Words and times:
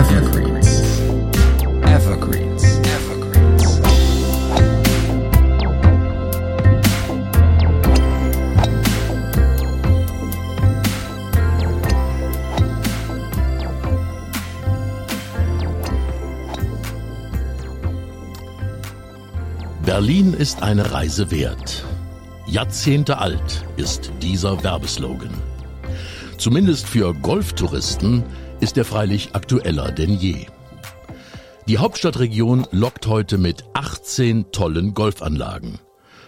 Evergreens. 0.00 0.82
Evergreens. 1.82 2.64
Evergreens. 2.88 3.80
Berlin 19.84 20.32
ist 20.32 20.62
eine 20.62 20.92
Reise 20.92 21.30
wert. 21.30 21.84
Jahrzehnte 22.46 23.18
alt 23.18 23.66
ist 23.76 24.10
dieser 24.22 24.64
Werbeslogan. 24.64 25.34
Zumindest 26.38 26.88
für 26.88 27.12
Golftouristen 27.12 28.24
ist 28.60 28.76
er 28.76 28.84
freilich 28.84 29.34
aktueller 29.34 29.90
denn 29.90 30.14
je. 30.14 30.46
Die 31.66 31.78
Hauptstadtregion 31.78 32.66
lockt 32.72 33.06
heute 33.06 33.38
mit 33.38 33.64
18 33.74 34.52
tollen 34.52 34.92
Golfanlagen, 34.94 35.78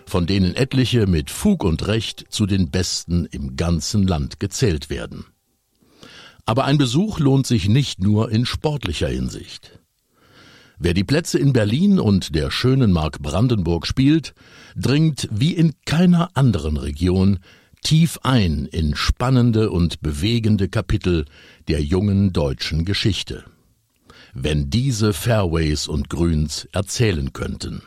von 0.07 0.27
denen 0.27 0.55
etliche 0.55 1.07
mit 1.07 1.31
Fug 1.31 1.65
und 1.65 1.87
Recht 1.87 2.27
zu 2.31 2.47
den 2.47 2.71
besten 2.71 3.27
im 3.27 3.57
ganzen 3.57 4.07
Land 4.07 4.41
gezählt 4.41 4.89
werden. 4.89 5.25
Aber 6.47 6.65
ein 6.65 6.79
Besuch 6.79 7.19
lohnt 7.19 7.47
sich 7.47 7.69
nicht 7.69 8.01
nur 8.01 8.31
in 8.31 8.47
sportlicher 8.47 9.09
Hinsicht. 9.09 9.79
Wer 10.79 10.95
die 10.95 11.05
Plätze 11.05 11.39
in 11.39 11.53
Berlin 11.53 12.01
und 12.01 12.35
der 12.35 12.51
schönen 12.51 12.93
Mark 12.93 13.21
Brandenburg 13.21 13.87
spielt, 13.87 14.35
dringt 14.75 15.29
wie 15.31 15.53
in 15.53 15.75
keiner 15.85 16.31
anderen 16.35 16.77
Region 16.77 17.39
tief 17.83 18.19
ein 18.23 18.67
in 18.67 18.95
spannende 18.95 19.71
und 19.71 20.01
bewegende 20.01 20.69
Kapitel 20.69 21.27
der 21.69 21.83
jungen 21.83 22.33
deutschen 22.33 22.85
Geschichte. 22.85 23.45
Wenn 24.33 24.71
diese 24.71 25.13
Fairways 25.13 25.89
und 25.89 26.09
Grüns 26.09 26.67
erzählen 26.73 27.33
könnten. 27.33 27.83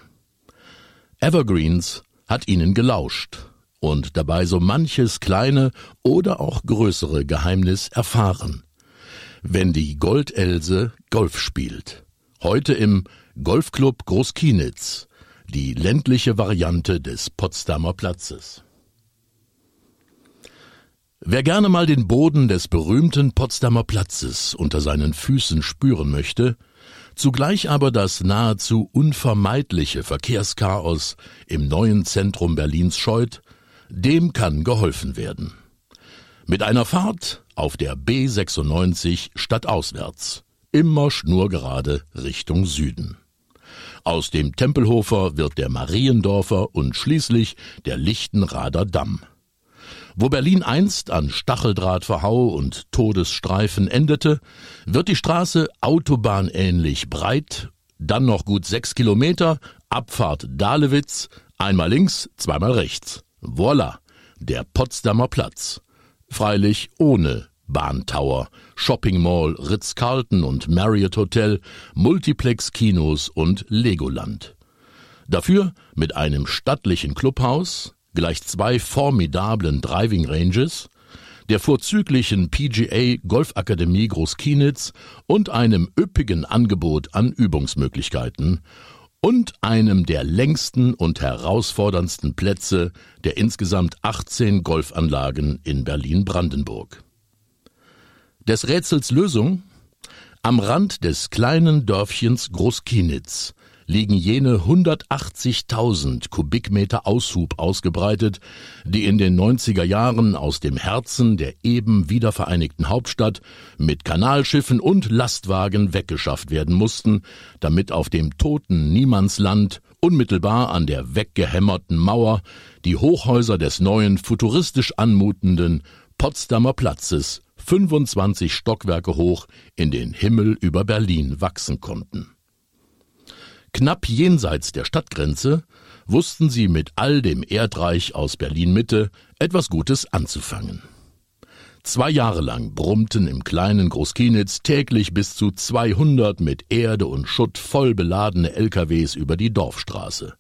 Evergreens 1.20 2.04
hat 2.28 2.48
ihnen 2.48 2.74
gelauscht 2.74 3.38
und 3.80 4.18
dabei 4.18 4.46
so 4.46 4.60
manches 4.60 5.20
kleine 5.20 5.72
oder 6.04 6.40
auch 6.40 6.64
größere 6.64 7.26
Geheimnis 7.26 7.88
erfahren. 7.88 8.64
Wenn 9.42 9.74
die 9.74 9.98
Goldelse 9.98 10.94
Golf 11.10 11.40
spielt. 11.40 12.04
Heute 12.44 12.74
im 12.74 13.06
Golfclub 13.42 14.06
Großkienitz, 14.06 15.08
die 15.50 15.74
ländliche 15.74 16.38
Variante 16.38 17.00
des 17.00 17.30
Potsdamer 17.30 17.94
Platzes. 17.94 18.65
Wer 21.28 21.42
gerne 21.42 21.70
mal 21.70 21.88
den 21.88 22.08
Boden 22.08 22.48
des 22.48 22.68
berühmten 22.68 23.32
Potsdamer 23.32 23.84
Platzes 23.84 24.54
unter 24.54 24.80
seinen 24.80 25.16
Füßen 25.16 25.64
spüren 25.64 26.12
möchte, 26.12 26.56
zugleich 27.16 27.68
aber 27.68 27.90
das 27.90 28.24
nahezu 28.24 28.92
unvermeidliche 28.94 30.04
Verkehrschaos 30.04 31.18
im 31.48 31.68
neuen 31.68 32.06
Zentrum 32.06 32.54
Berlins 32.54 33.00
scheut, 33.00 33.42
dem 33.90 34.34
kann 34.34 34.64
geholfen 34.64 35.18
werden. 35.18 35.54
Mit 36.46 36.62
einer 36.62 36.86
Fahrt 36.86 37.44
auf 37.56 37.76
der 37.76 37.96
B96 37.98 39.32
stadtauswärts, 39.34 40.44
immer 40.72 41.10
schnurgerade 41.10 42.04
Richtung 42.14 42.68
Süden. 42.68 43.18
Aus 44.04 44.30
dem 44.30 44.56
Tempelhofer 44.56 45.38
wird 45.38 45.58
der 45.58 45.70
Mariendorfer 45.70 46.76
und 46.76 46.96
schließlich 46.96 47.56
der 47.86 47.98
Lichtenrader 47.98 48.86
Damm. 48.86 49.22
Wo 50.18 50.30
Berlin 50.30 50.64
einst 50.64 51.12
an 51.12 51.30
Stacheldrahtverhau 51.30 52.48
und 52.48 52.90
Todesstreifen 52.94 53.90
endete, 53.90 54.40
wird 54.86 55.10
die 55.10 55.18
Straße 55.18 55.68
autobahnähnlich 55.82 57.10
breit, 57.10 57.70
dann 58.00 58.26
noch 58.26 58.46
gut 58.46 58.66
sechs 58.66 58.96
Kilometer, 58.96 59.60
Abfahrt 59.90 60.48
Dahlewitz, 60.50 61.28
einmal 61.58 61.90
links, 61.90 62.30
zweimal 62.38 62.72
rechts. 62.72 63.24
Voila, 63.42 64.00
der 64.40 64.64
Potsdamer 64.64 65.28
Platz. 65.28 65.82
Freilich 66.30 66.90
ohne 66.98 67.50
Bahntower, 67.68 68.48
Shopping 68.76 69.22
Mall, 69.22 69.56
Ritz-Carlton 69.60 70.46
und 70.46 70.70
Marriott 70.70 71.18
Hotel, 71.18 71.60
Multiplex-Kinos 71.94 73.28
und 73.28 73.66
Legoland. 73.68 74.56
Dafür 75.28 75.74
mit 75.94 76.16
einem 76.16 76.48
stattlichen 76.48 77.16
Clubhaus, 77.16 77.96
gleich 78.16 78.42
zwei 78.42 78.80
formidablen 78.80 79.82
Driving 79.82 80.26
Ranges, 80.26 80.90
der 81.50 81.60
vorzüglichen 81.60 82.50
PGA 82.50 83.18
Golfakademie 83.28 84.08
Großkienitz 84.08 84.94
und 85.28 85.50
einem 85.50 85.90
üppigen 86.00 86.44
Angebot 86.44 87.14
an 87.14 87.32
Übungsmöglichkeiten 87.32 88.62
und 89.22 89.54
einem 89.62 90.06
der 90.06 90.24
längsten 90.24 90.94
und 90.94 91.22
herausforderndsten 91.22 92.36
Plätze 92.36 92.92
der 93.24 93.38
insgesamt 93.38 93.98
18 94.02 94.64
Golfanlagen 94.64 95.60
in 95.64 95.84
Berlin-Brandenburg. 95.84 97.04
Des 98.48 98.68
Rätsels 98.68 99.12
Lösung? 99.12 99.64
Am 100.44 100.60
Rand 100.60 101.04
des 101.04 101.32
kleinen 101.32 101.88
Dörfchens 101.88 102.52
Großkienitz 102.52 103.56
liegen 103.88 104.16
jene 104.16 104.58
180.000 104.58 106.30
Kubikmeter 106.30 107.06
Aushub 107.08 107.60
ausgebreitet, 107.60 108.40
die 108.84 109.06
in 109.06 109.18
den 109.18 109.40
90er 109.40 109.84
Jahren 109.84 110.36
aus 110.36 110.60
dem 110.60 110.78
Herzen 110.78 111.38
der 111.38 111.54
eben 111.64 112.10
wiedervereinigten 112.10 112.90
Hauptstadt 112.90 113.42
mit 113.78 114.06
Kanalschiffen 114.06 114.80
und 114.80 115.12
Lastwagen 115.12 115.94
weggeschafft 115.94 116.52
werden 116.52 116.76
mussten, 116.76 117.22
damit 117.60 117.92
auf 117.92 118.10
dem 118.10 118.38
toten 118.38 118.92
Niemandsland 118.92 119.82
unmittelbar 120.00 120.72
an 120.72 120.86
der 120.86 121.16
weggehämmerten 121.16 121.98
Mauer 121.98 122.42
die 122.86 122.96
Hochhäuser 122.96 123.58
des 123.58 123.80
neuen 123.80 124.18
futuristisch 124.18 124.94
anmutenden 124.98 125.84
Potsdamer 126.18 126.74
Platzes 126.74 127.42
25 127.58 128.54
Stockwerke 128.54 129.16
hoch 129.16 129.48
in 129.76 129.92
den 129.92 130.14
Himmel 130.14 130.58
über 130.62 130.84
Berlin 130.84 131.42
wachsen 131.42 131.80
konnten. 131.82 132.35
Knapp 133.76 134.08
jenseits 134.08 134.72
der 134.72 134.86
Stadtgrenze 134.86 135.66
wussten 136.08 136.50
sie 136.50 136.70
mit 136.70 136.92
all 136.96 137.22
dem 137.22 137.44
Erdreich 137.46 138.16
aus 138.16 138.38
Berlin 138.38 138.72
Mitte 138.72 139.10
etwas 139.38 139.68
Gutes 139.68 140.06
anzufangen. 140.14 140.82
Zwei 141.84 142.10
Jahre 142.10 142.40
lang 142.40 142.74
brummten 142.74 143.28
im 143.28 143.44
kleinen 143.44 143.90
Großkienitz 143.90 144.60
täglich 144.64 145.14
bis 145.14 145.36
zu 145.36 145.52
200 145.52 146.40
mit 146.40 146.64
Erde 146.70 147.08
und 147.08 147.28
Schutt 147.28 147.58
voll 147.58 147.96
beladene 147.96 148.54
LKWs 148.54 149.14
über 149.16 149.36
die 149.36 149.52
Dorfstraße. 149.52 150.36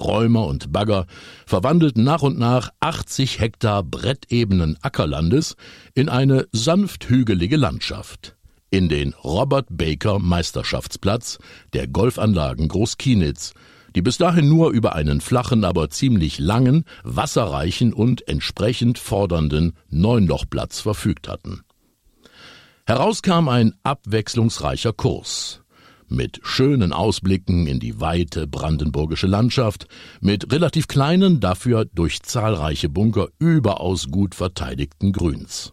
Räumer 0.00 0.46
und 0.46 0.72
Bagger 0.72 1.04
verwandelten 1.44 2.04
nach 2.04 2.22
und 2.22 2.38
nach 2.38 2.70
80 2.80 3.38
Hektar 3.38 3.82
brettebenen 3.82 4.78
Ackerlandes 4.80 5.56
in 5.92 6.08
eine 6.08 6.48
sanft 6.52 7.10
hügelige 7.10 7.58
Landschaft 7.58 8.34
in 8.72 8.88
den 8.88 9.14
Robert 9.22 9.66
Baker 9.70 10.18
Meisterschaftsplatz 10.18 11.38
der 11.74 11.86
Golfanlagen 11.86 12.68
Großkienitz, 12.68 13.52
die 13.94 14.02
bis 14.02 14.16
dahin 14.16 14.48
nur 14.48 14.70
über 14.70 14.94
einen 14.94 15.20
flachen, 15.20 15.62
aber 15.62 15.90
ziemlich 15.90 16.38
langen, 16.38 16.84
wasserreichen 17.04 17.92
und 17.92 18.26
entsprechend 18.26 18.98
fordernden 18.98 19.74
Neunlochplatz 19.90 20.80
verfügt 20.80 21.28
hatten. 21.28 21.60
Heraus 22.86 23.22
kam 23.22 23.48
ein 23.48 23.74
abwechslungsreicher 23.84 24.94
Kurs 24.94 25.62
mit 26.08 26.40
schönen 26.42 26.92
Ausblicken 26.92 27.66
in 27.66 27.80
die 27.80 28.00
weite 28.00 28.46
brandenburgische 28.46 29.26
Landschaft, 29.26 29.86
mit 30.20 30.52
relativ 30.52 30.86
kleinen, 30.86 31.40
dafür 31.40 31.86
durch 31.86 32.22
zahlreiche 32.22 32.90
Bunker 32.90 33.28
überaus 33.38 34.10
gut 34.10 34.34
verteidigten 34.34 35.12
Grüns. 35.12 35.72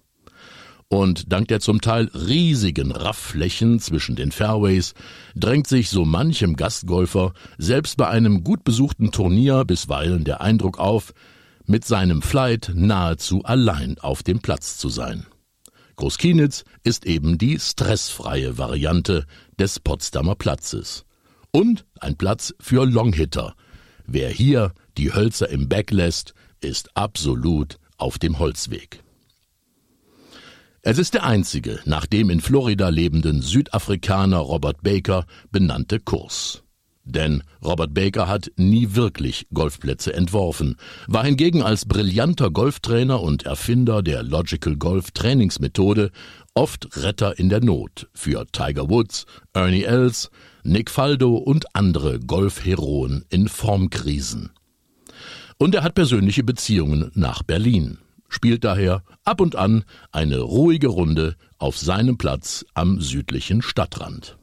Und 0.91 1.31
dank 1.31 1.47
der 1.49 1.59
zum 1.59 1.81
Teil 1.81 2.09
riesigen 2.15 2.91
Raffflächen 2.91 3.79
zwischen 3.79 4.15
den 4.15 4.31
Fairways 4.31 4.95
drängt 5.35 5.67
sich 5.67 5.89
so 5.89 6.03
manchem 6.03 6.55
Gastgolfer 6.55 7.33
selbst 7.59 7.95
bei 7.95 8.07
einem 8.07 8.43
gut 8.43 8.63
besuchten 8.63 9.11
Turnier 9.11 9.65
bisweilen 9.65 10.23
der 10.23 10.41
Eindruck 10.41 10.79
auf, 10.79 11.13
mit 11.67 11.85
seinem 11.85 12.23
Flight 12.23 12.71
nahezu 12.73 13.43
allein 13.43 13.99
auf 13.99 14.23
dem 14.23 14.39
Platz 14.39 14.79
zu 14.79 14.89
sein. 14.89 15.27
Großkienitz 15.95 16.63
ist 16.83 17.05
eben 17.05 17.37
die 17.37 17.59
stressfreie 17.59 18.57
Variante 18.57 19.25
des 19.59 19.79
Potsdamer 19.79 20.33
Platzes. 20.33 21.05
Und 21.51 21.85
ein 21.99 22.15
Platz 22.15 22.55
für 22.59 22.85
Longhitter. 22.85 23.53
Wer 24.07 24.29
hier 24.29 24.73
die 24.97 25.13
Hölzer 25.13 25.49
im 25.49 25.69
Back 25.69 25.91
lässt, 25.91 26.33
ist 26.61 26.97
absolut 26.97 27.77
auf 27.97 28.17
dem 28.17 28.39
Holzweg. 28.39 29.03
Es 30.81 30.97
ist 30.97 31.13
der 31.13 31.25
einzige 31.25 31.79
nach 31.83 32.05
dem 32.05 32.29
in 32.29 32.39
Florida 32.39 32.87
lebenden 32.87 33.41
Südafrikaner 33.41 34.37
Robert 34.37 34.81
Baker 34.81 35.25
benannte 35.51 35.99
Kurs. 35.99 36.63
Denn 37.03 37.43
Robert 37.61 37.93
Baker 37.93 38.29
hat 38.29 38.51
nie 38.55 38.95
wirklich 38.95 39.47
Golfplätze 39.53 40.13
entworfen, 40.13 40.77
war 41.07 41.25
hingegen 41.25 41.63
als 41.63 41.85
brillanter 41.85 42.49
Golftrainer 42.49 43.21
und 43.21 43.43
Erfinder 43.43 44.01
der 44.01 44.23
Logical 44.23 44.77
Golf 44.77 45.11
Trainingsmethode 45.11 46.11
oft 46.53 46.95
Retter 46.95 47.37
in 47.37 47.49
der 47.49 47.61
Not 47.61 48.07
für 48.13 48.45
Tiger 48.49 48.89
Woods, 48.89 49.25
Ernie 49.53 49.83
Els, 49.83 50.29
Nick 50.63 50.89
Faldo 50.89 51.35
und 51.35 51.75
andere 51.75 52.19
Golfheroen 52.19 53.25
in 53.29 53.49
Formkrisen. 53.49 54.51
Und 55.57 55.75
er 55.75 55.83
hat 55.83 55.95
persönliche 55.95 56.43
Beziehungen 56.43 57.11
nach 57.15 57.43
Berlin, 57.43 57.97
spielt 58.29 58.63
daher 58.63 59.03
ab 59.23 59.41
und 59.41 59.55
an 59.55 59.83
eine 60.11 60.39
ruhige 60.39 60.87
Runde 60.87 61.35
auf 61.57 61.77
seinem 61.77 62.17
Platz 62.17 62.65
am 62.73 63.01
südlichen 63.01 63.61
Stadtrand. 63.61 64.37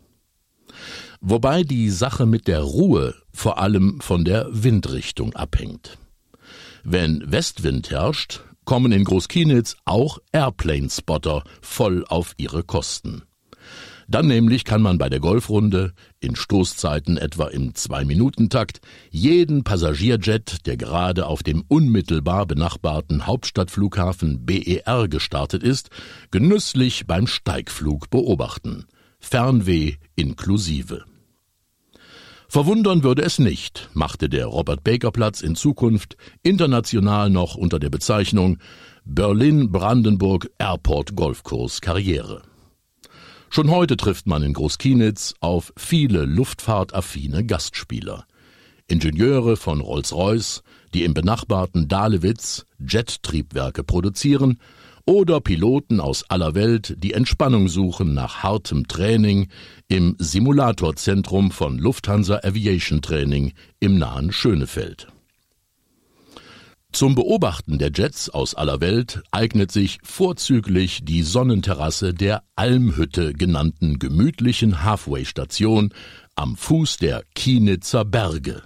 Wobei 1.20 1.62
die 1.62 1.90
Sache 1.90 2.26
mit 2.26 2.46
der 2.46 2.60
Ruhe 2.60 3.14
vor 3.32 3.58
allem 3.58 4.00
von 4.00 4.24
der 4.24 4.48
Windrichtung 4.50 5.34
abhängt. 5.34 5.98
Wenn 6.84 7.32
Westwind 7.32 7.90
herrscht, 7.90 8.42
kommen 8.64 8.92
in 8.92 9.04
Großkienitz 9.04 9.76
auch 9.84 10.18
Airplane-Spotter 10.32 11.42
voll 11.62 12.04
auf 12.06 12.34
ihre 12.36 12.62
Kosten. 12.62 13.22
Dann 14.08 14.28
nämlich 14.28 14.64
kann 14.64 14.82
man 14.82 14.98
bei 14.98 15.08
der 15.08 15.18
Golfrunde 15.18 15.92
in 16.20 16.36
Stoßzeiten 16.36 17.16
etwa 17.16 17.48
im 17.48 17.74
Zwei-Minuten-Takt 17.74 18.80
jeden 19.10 19.64
Passagierjet, 19.64 20.66
der 20.66 20.76
gerade 20.76 21.26
auf 21.26 21.42
dem 21.42 21.64
unmittelbar 21.66 22.46
benachbarten 22.46 23.26
Hauptstadtflughafen 23.26 24.46
BER 24.46 25.08
gestartet 25.08 25.64
ist, 25.64 25.90
genüsslich 26.30 27.06
beim 27.06 27.26
Steigflug 27.26 28.08
beobachten. 28.10 28.86
Fernweh 29.18 29.94
inklusive. 30.14 31.04
Verwundern 32.48 33.02
würde 33.02 33.22
es 33.22 33.40
nicht, 33.40 33.90
machte 33.92 34.28
der 34.28 34.46
Robert 34.46 34.84
Baker 34.84 35.10
Platz 35.10 35.40
in 35.40 35.56
Zukunft 35.56 36.16
international 36.44 37.28
noch 37.28 37.56
unter 37.56 37.80
der 37.80 37.90
Bezeichnung 37.90 38.58
Berlin-Brandenburg 39.04 40.48
Airport 40.58 41.16
Golfkurs 41.16 41.80
Karriere. 41.80 42.42
Schon 43.48 43.70
heute 43.70 43.96
trifft 43.96 44.26
man 44.26 44.42
in 44.42 44.52
Großkienitz 44.52 45.34
auf 45.40 45.72
viele 45.76 46.24
luftfahrtaffine 46.24 47.44
Gastspieler. 47.44 48.26
Ingenieure 48.88 49.56
von 49.56 49.80
Rolls-Royce, 49.80 50.62
die 50.94 51.04
im 51.04 51.14
benachbarten 51.14 51.88
Dahlewitz 51.88 52.66
Jet-Triebwerke 52.78 53.82
produzieren 53.82 54.58
oder 55.06 55.40
Piloten 55.40 56.00
aus 56.00 56.28
aller 56.28 56.54
Welt, 56.54 56.96
die 56.98 57.12
Entspannung 57.12 57.68
suchen 57.68 58.14
nach 58.14 58.42
hartem 58.42 58.88
Training 58.88 59.48
im 59.88 60.16
Simulatorzentrum 60.18 61.50
von 61.50 61.78
Lufthansa 61.78 62.40
Aviation 62.42 63.02
Training 63.02 63.52
im 63.78 63.98
nahen 63.98 64.32
Schönefeld. 64.32 65.08
Zum 66.96 67.14
Beobachten 67.14 67.76
der 67.76 67.90
Jets 67.94 68.30
aus 68.30 68.54
aller 68.54 68.80
Welt 68.80 69.22
eignet 69.30 69.70
sich 69.70 69.98
vorzüglich 70.02 71.04
die 71.04 71.22
Sonnenterrasse 71.24 72.14
der 72.14 72.42
Almhütte 72.56 73.34
genannten 73.34 73.98
gemütlichen 73.98 74.82
Halfway-Station 74.82 75.92
am 76.36 76.56
Fuß 76.56 76.96
der 76.96 77.22
Kienitzer 77.34 78.06
Berge. 78.06 78.62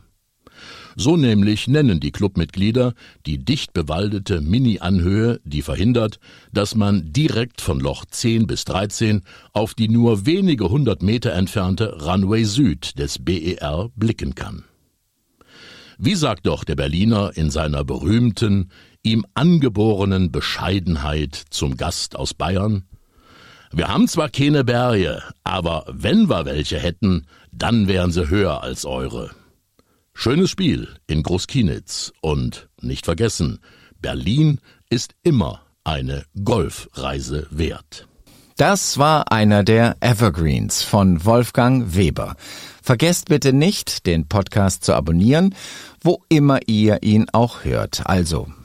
So 0.95 1.17
nämlich 1.17 1.67
nennen 1.67 1.99
die 1.99 2.13
Clubmitglieder 2.13 2.95
die 3.27 3.45
dicht 3.45 3.73
bewaldete 3.73 4.41
Mini-Anhöhe, 4.41 5.41
die 5.43 5.63
verhindert, 5.63 6.21
dass 6.53 6.77
man 6.77 7.13
direkt 7.13 7.61
von 7.61 7.81
Loch 7.81 8.05
10 8.05 8.47
bis 8.47 8.65
13 8.65 9.23
auf 9.53 9.75
die 9.75 9.89
nur 9.89 10.25
wenige 10.25 10.71
hundert 10.71 11.03
Meter 11.03 11.33
entfernte 11.33 12.07
Runway 12.07 12.45
Süd 12.45 12.97
des 12.97 13.19
BER 13.19 13.91
blicken 13.97 14.37
kann. 14.37 14.67
Wie 16.03 16.15
sagt 16.15 16.47
doch 16.47 16.65
der 16.65 16.77
Berliner 16.77 17.33
in 17.35 17.51
seiner 17.51 17.85
berühmten, 17.85 18.71
ihm 19.03 19.27
angeborenen 19.35 20.33
Bescheidenheit 20.33 21.35
zum 21.51 21.77
Gast 21.77 22.17
aus 22.17 22.33
Bayern? 22.33 22.85
Wir 23.71 23.89
haben 23.89 24.09
zwar 24.09 24.31
keine 24.31 24.65
Berge, 24.65 25.23
aber 25.45 25.85
wenn 25.93 26.31
wir 26.31 26.47
welche 26.47 26.79
hätten, 26.79 27.27
dann 27.53 27.87
wären 27.87 28.13
sie 28.13 28.31
höher 28.31 28.63
als 28.63 28.87
eure. 28.87 29.31
Schönes 30.15 30.49
Spiel 30.49 30.89
in 31.07 31.23
Großkienitz 31.23 32.15
und 32.23 32.71
nicht 32.81 33.05
vergessen, 33.05 33.59
Berlin 34.01 34.59
ist 34.89 35.13
immer 35.23 35.61
eine 35.85 36.25
Golfreise 36.43 37.47
wert. 37.51 38.09
Das 38.61 38.99
war 38.99 39.33
einer 39.33 39.65
der 39.65 39.97
Evergreens 40.01 40.83
von 40.83 41.25
Wolfgang 41.25 41.95
Weber. 41.95 42.37
Vergesst 42.83 43.31
bitte 43.31 43.55
nicht, 43.55 44.05
den 44.05 44.29
Podcast 44.29 44.85
zu 44.85 44.93
abonnieren, 44.93 45.55
wo 46.03 46.25
immer 46.29 46.59
ihr 46.67 47.03
ihn 47.03 47.25
auch 47.33 47.65
hört. 47.65 48.03
Also 48.05 48.49